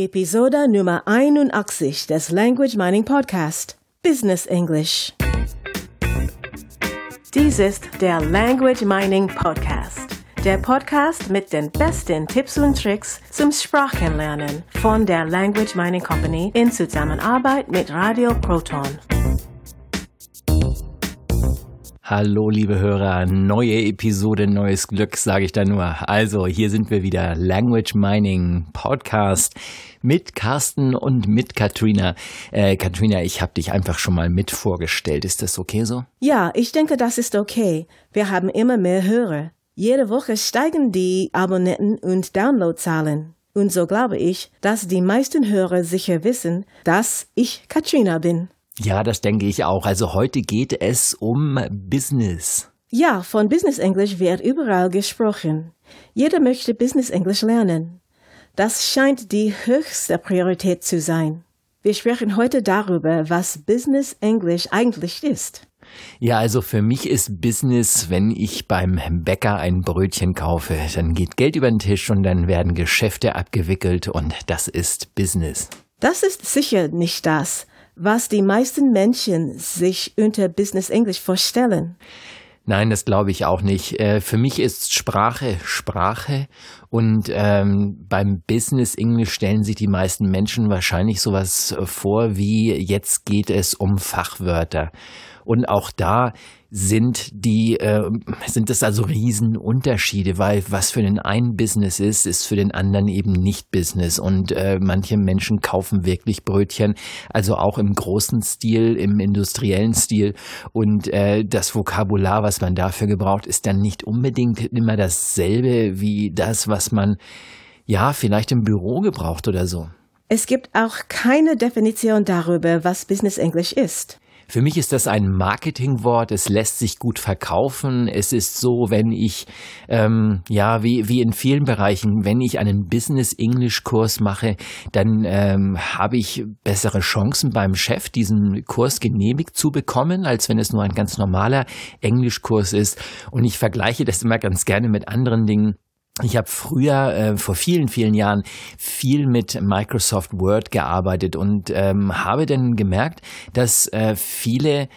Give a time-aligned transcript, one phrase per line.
[0.00, 5.12] Episode Nummer 81 des Language Mining Podcast Business English.
[7.34, 10.16] Dies ist der Language Mining Podcast.
[10.42, 16.50] Der Podcast mit den besten Tipps und Tricks zum Sprachenlernen von der Language Mining Company
[16.54, 18.88] in Zusammenarbeit mit Radio Proton.
[22.10, 26.08] Hallo, liebe Hörer, neue Episode, neues Glück, sage ich da nur.
[26.08, 29.54] Also, hier sind wir wieder, Language Mining Podcast
[30.02, 32.16] mit Carsten und mit Katrina.
[32.50, 35.24] Äh, Katrina, ich habe dich einfach schon mal mit vorgestellt.
[35.24, 36.04] Ist das okay so?
[36.18, 37.86] Ja, ich denke, das ist okay.
[38.12, 39.52] Wir haben immer mehr Hörer.
[39.76, 43.34] Jede Woche steigen die Abonnenten und Downloadzahlen.
[43.54, 48.48] Und so glaube ich, dass die meisten Hörer sicher wissen, dass ich Katrina bin.
[48.82, 49.84] Ja, das denke ich auch.
[49.84, 52.70] Also heute geht es um Business.
[52.88, 55.72] Ja, von Business English wird überall gesprochen.
[56.14, 58.00] Jeder möchte Business English lernen.
[58.56, 61.44] Das scheint die höchste Priorität zu sein.
[61.82, 65.66] Wir sprechen heute darüber, was Business English eigentlich ist.
[66.18, 71.36] Ja, also für mich ist Business, wenn ich beim Bäcker ein Brötchen kaufe, dann geht
[71.36, 75.68] Geld über den Tisch und dann werden Geschäfte abgewickelt und das ist Business.
[76.00, 81.96] Das ist sicher nicht das, was die meisten Menschen sich unter Business English vorstellen.
[82.66, 83.98] Nein, das glaube ich auch nicht.
[83.98, 86.46] Äh, für mich ist Sprache Sprache
[86.88, 93.24] und ähm, beim Business English stellen sich die meisten Menschen wahrscheinlich sowas vor wie jetzt
[93.24, 94.92] geht es um Fachwörter.
[95.44, 96.32] Und auch da
[96.70, 98.08] sind die, äh,
[98.46, 103.08] sind das also Riesenunterschiede, weil was für den einen Business ist, ist für den anderen
[103.08, 104.18] eben nicht Business.
[104.18, 106.94] Und äh, manche Menschen kaufen wirklich Brötchen,
[107.28, 110.34] also auch im großen Stil, im industriellen Stil.
[110.72, 116.30] Und äh, das Vokabular, was man dafür gebraucht, ist dann nicht unbedingt immer dasselbe wie
[116.30, 117.16] das, was man
[117.86, 119.88] ja vielleicht im Büro gebraucht oder so.
[120.28, 124.19] Es gibt auch keine Definition darüber, was Business English ist.
[124.50, 126.32] Für mich ist das ein Marketingwort.
[126.32, 128.08] Es lässt sich gut verkaufen.
[128.08, 129.46] Es ist so, wenn ich,
[129.88, 134.56] ähm, ja, wie, wie in vielen Bereichen, wenn ich einen Business-English-Kurs mache,
[134.90, 140.58] dann ähm, habe ich bessere Chancen beim Chef, diesen Kurs genehmigt zu bekommen, als wenn
[140.58, 141.64] es nur ein ganz normaler
[142.00, 143.00] Englischkurs ist.
[143.30, 145.76] Und ich vergleiche das immer ganz gerne mit anderen Dingen.
[146.22, 148.42] Ich habe früher, äh, vor vielen, vielen Jahren,
[148.76, 153.20] viel mit Microsoft Word gearbeitet und ähm, habe dann gemerkt,
[153.52, 154.88] dass äh, viele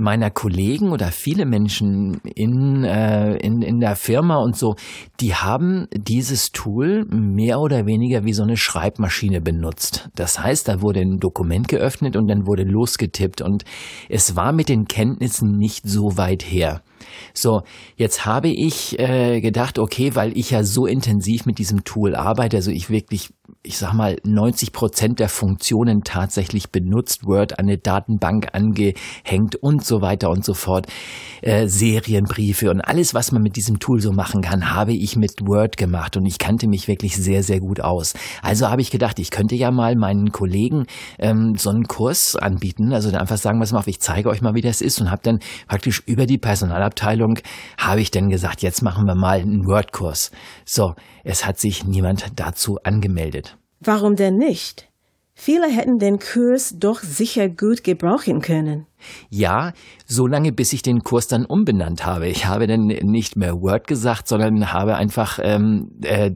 [0.00, 4.76] meiner Kollegen oder viele Menschen in, äh, in, in der Firma und so,
[5.20, 10.08] die haben dieses Tool mehr oder weniger wie so eine Schreibmaschine benutzt.
[10.14, 13.64] Das heißt, da wurde ein Dokument geöffnet und dann wurde losgetippt und
[14.08, 16.82] es war mit den Kenntnissen nicht so weit her.
[17.34, 17.62] So,
[17.96, 22.56] jetzt habe ich äh, gedacht, okay, weil ich ja so intensiv mit diesem Tool arbeite,
[22.56, 23.30] also ich wirklich,
[23.62, 29.84] ich sag mal, 90 Prozent der Funktionen tatsächlich benutzt, Word an eine Datenbank angehängt und
[29.84, 30.86] so weiter und so fort,
[31.42, 35.46] äh, Serienbriefe und alles, was man mit diesem Tool so machen kann, habe ich mit
[35.46, 38.14] Word gemacht und ich kannte mich wirklich sehr, sehr gut aus.
[38.42, 40.86] Also habe ich gedacht, ich könnte ja mal meinen Kollegen
[41.18, 44.60] ähm, so einen Kurs anbieten, also einfach sagen, was auf, ich zeige euch mal, wie
[44.60, 47.38] das ist und habe dann praktisch über die Personalabteilung Abteilung
[47.78, 50.32] habe ich denn gesagt, jetzt machen wir mal einen Wordkurs.
[50.64, 53.56] So, es hat sich niemand dazu angemeldet.
[53.78, 54.88] Warum denn nicht?
[55.34, 58.86] Viele hätten den Kurs doch sicher gut gebrauchen können.
[59.28, 59.72] Ja,
[60.06, 62.28] so lange, bis ich den Kurs dann umbenannt habe.
[62.28, 66.30] Ich habe dann nicht mehr Word gesagt, sondern habe einfach ähm, äh,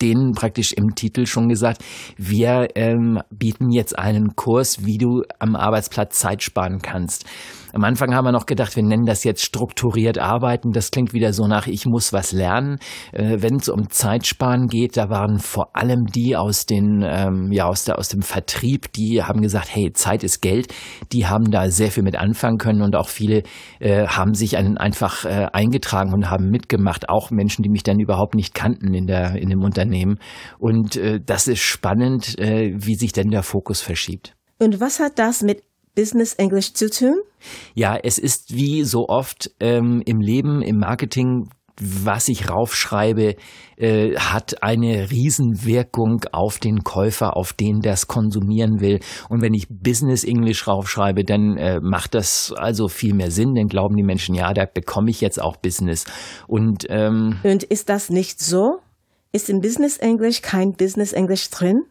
[0.00, 1.84] denen praktisch im Titel schon gesagt,
[2.16, 7.26] wir ähm, bieten jetzt einen Kurs, wie du am Arbeitsplatz Zeit sparen kannst.
[7.72, 10.72] Am Anfang haben wir noch gedacht, wir nennen das jetzt strukturiert arbeiten.
[10.72, 12.78] Das klingt wieder so nach, ich muss was lernen.
[13.12, 17.66] Äh, Wenn es um Zeitsparen geht, da waren vor allem die aus den, ähm, ja,
[17.66, 20.74] aus, der, aus dem Vertrieb, die haben gesagt, hey, Zeit ist Geld.
[21.12, 23.42] Die haben da sehr viel mit anfangen können und auch viele
[23.78, 27.08] äh, haben sich einen einfach äh, eingetragen und haben mitgemacht.
[27.08, 30.18] Auch Menschen, die mich dann überhaupt nicht kannten in der, in dem Unternehmen.
[30.58, 34.34] Und äh, das ist spannend, äh, wie sich denn der Fokus verschiebt.
[34.58, 35.62] Und was hat das mit
[35.94, 37.16] Business English zu tun?
[37.74, 41.48] Ja, es ist wie so oft ähm, im Leben, im Marketing,
[41.80, 43.36] was ich raufschreibe,
[43.76, 49.00] äh, hat eine Riesenwirkung auf den Käufer, auf den, es konsumieren will.
[49.28, 53.54] Und wenn ich Business English raufschreibe, dann äh, macht das also viel mehr Sinn.
[53.54, 56.04] Dann glauben die Menschen, ja, da bekomme ich jetzt auch Business.
[56.46, 58.80] Und, ähm, Und ist das nicht so?
[59.32, 61.84] Ist in Business English kein Business English drin?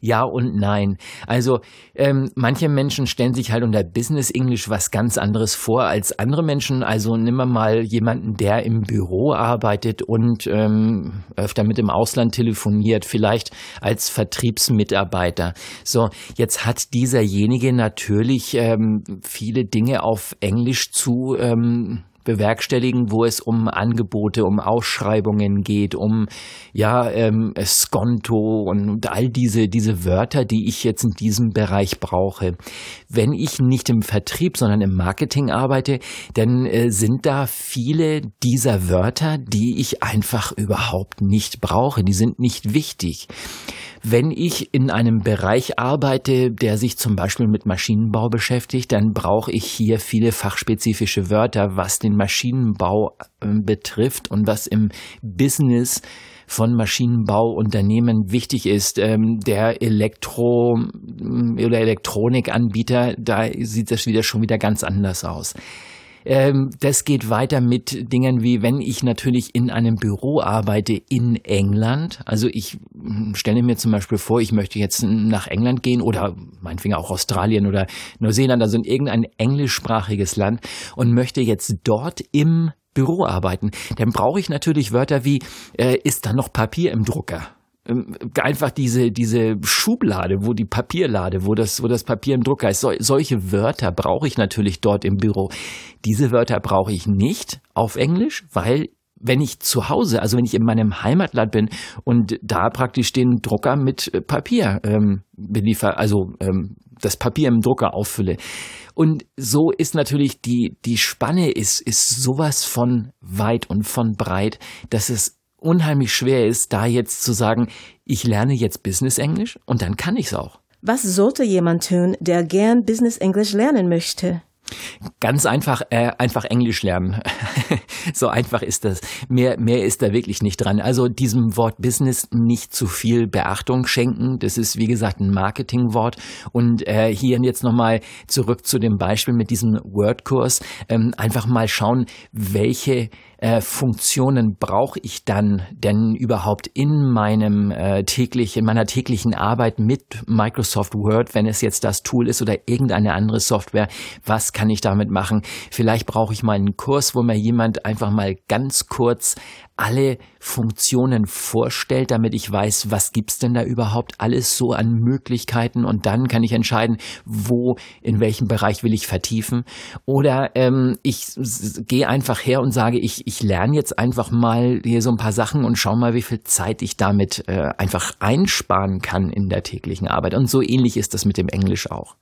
[0.00, 0.98] Ja und nein.
[1.26, 1.60] Also
[1.94, 6.42] ähm, manche Menschen stellen sich halt unter Business English was ganz anderes vor als andere
[6.42, 6.82] Menschen.
[6.82, 13.06] Also nimm mal jemanden, der im Büro arbeitet und ähm, öfter mit dem Ausland telefoniert,
[13.06, 15.54] vielleicht als Vertriebsmitarbeiter.
[15.84, 23.40] So, jetzt hat dieserjenige natürlich ähm, viele Dinge auf Englisch zu ähm, bewerkstelligen, wo es
[23.40, 26.26] um Angebote, um Ausschreibungen geht, um
[26.72, 32.56] ja ähm, Skonto und all diese diese Wörter, die ich jetzt in diesem Bereich brauche.
[33.08, 35.98] Wenn ich nicht im Vertrieb, sondern im Marketing arbeite,
[36.34, 42.02] dann äh, sind da viele dieser Wörter, die ich einfach überhaupt nicht brauche.
[42.02, 43.28] Die sind nicht wichtig.
[44.04, 49.52] Wenn ich in einem Bereich arbeite, der sich zum Beispiel mit Maschinenbau beschäftigt, dann brauche
[49.52, 54.90] ich hier viele fachspezifische Wörter, was den Maschinenbau äh, betrifft und was im
[55.22, 56.02] Business
[56.46, 58.98] von Maschinenbauunternehmen wichtig ist.
[58.98, 65.54] Ähm, der Elektro- oder Elektronikanbieter, da sieht das wieder schon wieder ganz anders aus.
[66.24, 71.36] Ähm, das geht weiter mit Dingen wie, wenn ich natürlich in einem Büro arbeite in
[71.36, 72.20] England.
[72.26, 76.34] Also ich hm, stelle mir zum Beispiel vor, ich möchte jetzt nach England gehen oder
[76.60, 77.86] meinetwegen auch Australien oder
[78.18, 80.60] Neuseeland, also in irgendein englischsprachiges Land
[80.96, 85.40] und möchte jetzt dort im Büro arbeiten, dann brauche ich natürlich Wörter wie,
[85.78, 87.48] äh, ist da noch Papier im Drucker?
[87.86, 92.68] Ähm, einfach diese, diese Schublade, wo die Papierlade, wo das, wo das Papier im Drucker
[92.68, 92.80] ist.
[92.80, 95.50] So, solche Wörter brauche ich natürlich dort im Büro.
[96.04, 98.88] Diese Wörter brauche ich nicht auf Englisch, weil
[99.22, 101.68] wenn ich zu Hause, also wenn ich in meinem Heimatland bin
[102.04, 107.60] und da praktisch den Drucker mit äh, Papier ähm, beliefer, also ähm, das Papier im
[107.60, 108.36] Drucker auffülle.
[108.94, 114.58] Und so ist natürlich die, die Spanne ist, ist sowas von weit und von breit,
[114.90, 117.68] dass es unheimlich schwer ist, da jetzt zu sagen,
[118.04, 120.60] ich lerne jetzt Business Englisch und dann kann ich's auch.
[120.80, 124.42] Was sollte jemand tun, der gern Business English lernen möchte?
[125.20, 127.20] Ganz einfach, äh, einfach Englisch lernen.
[128.14, 129.00] so einfach ist das.
[129.28, 130.80] Mehr, mehr ist da wirklich nicht dran.
[130.80, 134.38] Also diesem Wort Business nicht zu viel Beachtung schenken.
[134.38, 136.16] Das ist, wie gesagt, ein Marketingwort.
[136.52, 140.60] Und äh, hier jetzt nochmal zurück zu dem Beispiel mit diesem Wordkurs.
[140.88, 143.10] Ähm, einfach mal schauen, welche
[143.42, 149.80] äh, Funktionen brauche ich dann denn überhaupt in meinem äh, täglich, in meiner täglichen Arbeit
[149.80, 153.88] mit Microsoft Word, wenn es jetzt das Tool ist oder irgendeine andere Software?
[154.24, 155.42] Was kann ich damit machen?
[155.72, 159.34] Vielleicht brauche ich mal einen Kurs, wo mir jemand einfach mal ganz kurz
[159.76, 165.84] alle Funktionen vorstellt, damit ich weiß, was gibt's denn da überhaupt alles so an Möglichkeiten
[165.84, 169.64] und dann kann ich entscheiden, wo, in welchem Bereich will ich vertiefen.
[170.04, 171.34] Oder ähm, ich
[171.86, 175.32] gehe einfach her und sage, ich, ich lerne jetzt einfach mal hier so ein paar
[175.32, 179.62] Sachen und schau mal, wie viel Zeit ich damit äh, einfach einsparen kann in der
[179.62, 180.34] täglichen Arbeit.
[180.34, 182.16] Und so ähnlich ist das mit dem Englisch auch.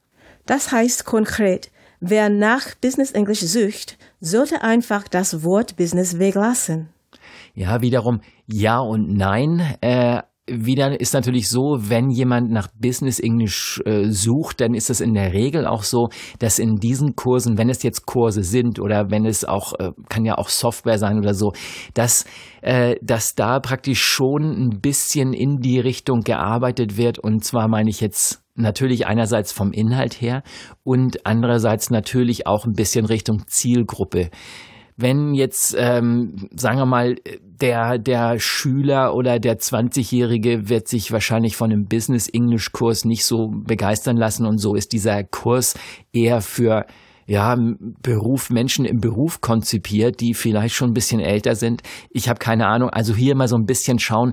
[0.46, 1.70] Das heißt konkret,
[2.00, 6.88] wer nach Business English sucht, sollte einfach das Wort Business weglassen.
[7.60, 9.60] Ja, wiederum ja und nein.
[9.82, 15.02] Äh, wieder ist natürlich so, wenn jemand nach Business English äh, sucht, dann ist es
[15.02, 16.08] in der Regel auch so,
[16.38, 20.24] dass in diesen Kursen, wenn es jetzt Kurse sind oder wenn es auch, äh, kann
[20.24, 21.52] ja auch Software sein oder so,
[21.92, 22.24] dass,
[22.62, 27.18] äh, dass da praktisch schon ein bisschen in die Richtung gearbeitet wird.
[27.18, 30.42] Und zwar meine ich jetzt natürlich einerseits vom Inhalt her
[30.82, 34.30] und andererseits natürlich auch ein bisschen Richtung Zielgruppe
[35.00, 37.16] wenn jetzt, ähm, sagen wir mal,
[37.60, 44.16] der, der Schüler oder der 20-Jährige wird sich wahrscheinlich von einem Business-English-Kurs nicht so begeistern
[44.16, 45.74] lassen und so ist dieser Kurs
[46.12, 46.86] eher für
[47.30, 47.56] ja,
[48.02, 51.80] Beruf, Menschen im Beruf konzipiert, die vielleicht schon ein bisschen älter sind.
[52.10, 52.90] Ich habe keine Ahnung.
[52.90, 54.32] Also hier mal so ein bisschen schauen,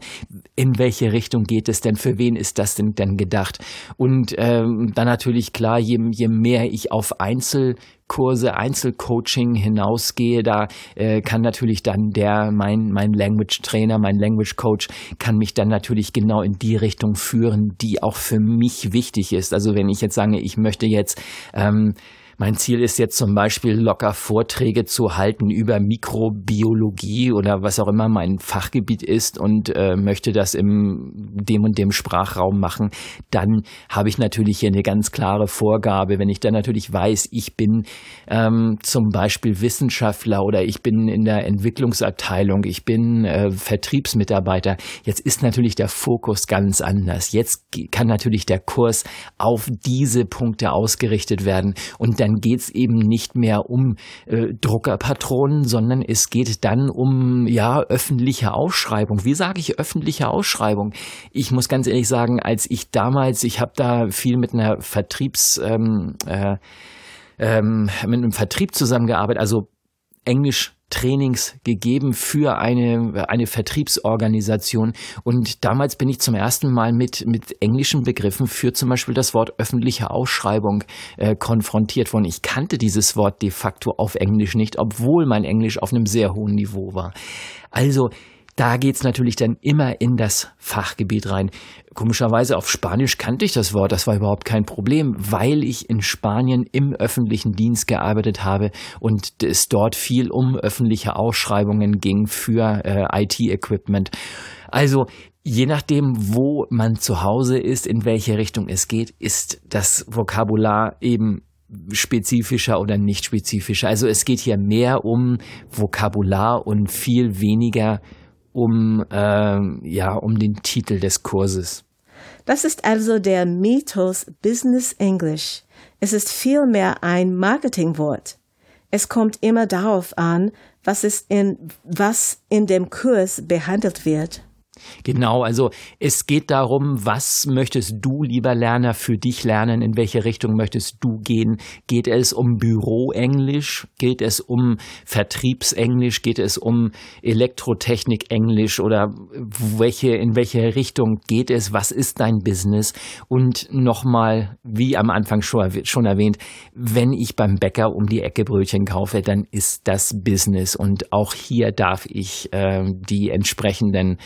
[0.55, 3.59] in welche Richtung geht es denn, für wen ist das denn, denn gedacht?
[3.97, 11.21] Und ähm, dann natürlich klar, je, je mehr ich auf Einzelkurse, Einzelcoaching hinausgehe, da äh,
[11.21, 14.87] kann natürlich dann der, mein, mein Language Trainer, mein Language Coach,
[15.19, 19.53] kann mich dann natürlich genau in die Richtung führen, die auch für mich wichtig ist.
[19.53, 21.21] Also wenn ich jetzt sage, ich möchte jetzt
[21.53, 21.93] ähm,
[22.37, 27.87] mein Ziel ist jetzt zum Beispiel locker Vorträge zu halten über Mikrobiologie oder was auch
[27.87, 32.91] immer mein Fachgebiet ist und äh, möchte das im dem und dem Sprachraum machen.
[33.31, 36.19] Dann habe ich natürlich hier eine ganz klare Vorgabe.
[36.19, 37.85] Wenn ich dann natürlich weiß, ich bin
[38.27, 44.77] ähm, zum Beispiel Wissenschaftler oder ich bin in der Entwicklungsabteilung, ich bin äh, Vertriebsmitarbeiter.
[45.03, 47.31] Jetzt ist natürlich der Fokus ganz anders.
[47.31, 49.05] Jetzt kann natürlich der Kurs
[49.39, 55.63] auf diese Punkte ausgerichtet werden und dann dann geht's eben nicht mehr um äh, Druckerpatronen,
[55.63, 59.23] sondern es geht dann um ja öffentliche Ausschreibung.
[59.23, 60.93] Wie sage ich öffentliche Ausschreibung?
[61.31, 65.59] Ich muss ganz ehrlich sagen, als ich damals, ich habe da viel mit einer Vertriebs
[65.63, 66.57] ähm, äh,
[67.39, 69.69] ähm, mit einem Vertrieb zusammengearbeitet, also
[70.25, 74.93] Englisch Trainings gegeben für eine, eine Vertriebsorganisation.
[75.23, 79.33] Und damals bin ich zum ersten Mal mit, mit englischen Begriffen für zum Beispiel das
[79.33, 80.83] Wort öffentliche Ausschreibung
[81.17, 82.25] äh, konfrontiert worden.
[82.25, 86.33] Ich kannte dieses Wort de facto auf Englisch nicht, obwohl mein Englisch auf einem sehr
[86.33, 87.13] hohen Niveau war.
[87.69, 88.09] Also
[88.57, 91.51] da geht's natürlich dann immer in das Fachgebiet rein.
[91.93, 96.01] Komischerweise auf Spanisch kannte ich das Wort, das war überhaupt kein Problem, weil ich in
[96.01, 102.81] Spanien im öffentlichen Dienst gearbeitet habe und es dort viel um öffentliche Ausschreibungen ging für
[102.83, 104.09] äh, IT-Equipment.
[104.69, 105.05] Also
[105.43, 110.97] je nachdem, wo man zu Hause ist, in welche Richtung es geht, ist das Vokabular
[110.99, 111.43] eben
[111.91, 113.87] spezifischer oder nicht spezifischer.
[113.87, 115.37] Also es geht hier mehr um
[115.69, 118.01] Vokabular und viel weniger
[118.57, 121.83] um, äh, ja, um den Titel des Kurses.
[122.45, 125.63] Das ist also der Mythos Business English.
[125.99, 128.39] Es ist vielmehr ein Marketingwort.
[128.89, 130.51] Es kommt immer darauf an,
[130.83, 134.41] was, in, was in dem Kurs behandelt wird.
[135.03, 135.69] Genau, also
[135.99, 139.81] es geht darum, was möchtest du, lieber Lerner, für dich lernen?
[139.81, 141.57] In welche Richtung möchtest du gehen?
[141.87, 143.87] Geht es um Büroenglisch?
[143.97, 146.21] Geht es um Vertriebsenglisch?
[146.21, 146.91] Geht es um
[147.21, 148.79] Elektrotechnik-Englisch?
[148.79, 149.13] Oder
[149.77, 151.73] welche, in welche Richtung geht es?
[151.73, 152.93] Was ist dein Business?
[153.27, 156.37] Und nochmal, wie am Anfang schon, erwähnt,
[156.73, 160.75] wenn ich beim Bäcker um die Ecke Brötchen kaufe, dann ist das Business.
[160.75, 164.17] Und auch hier darf ich äh, die entsprechenden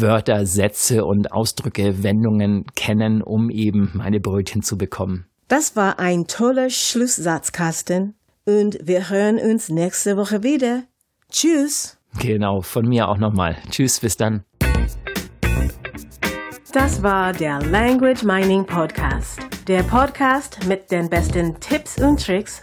[0.00, 5.26] Wörter, Sätze und Ausdrücke, Wendungen kennen, um eben meine Brötchen zu bekommen.
[5.48, 8.14] Das war ein toller Schlusssatz, Carsten.
[8.44, 10.84] Und wir hören uns nächste Woche wieder.
[11.30, 11.98] Tschüss.
[12.18, 13.56] Genau, von mir auch nochmal.
[13.70, 14.44] Tschüss, bis dann.
[16.72, 19.38] Das war der Language Mining Podcast.
[19.66, 22.62] Der Podcast mit den besten Tipps und Tricks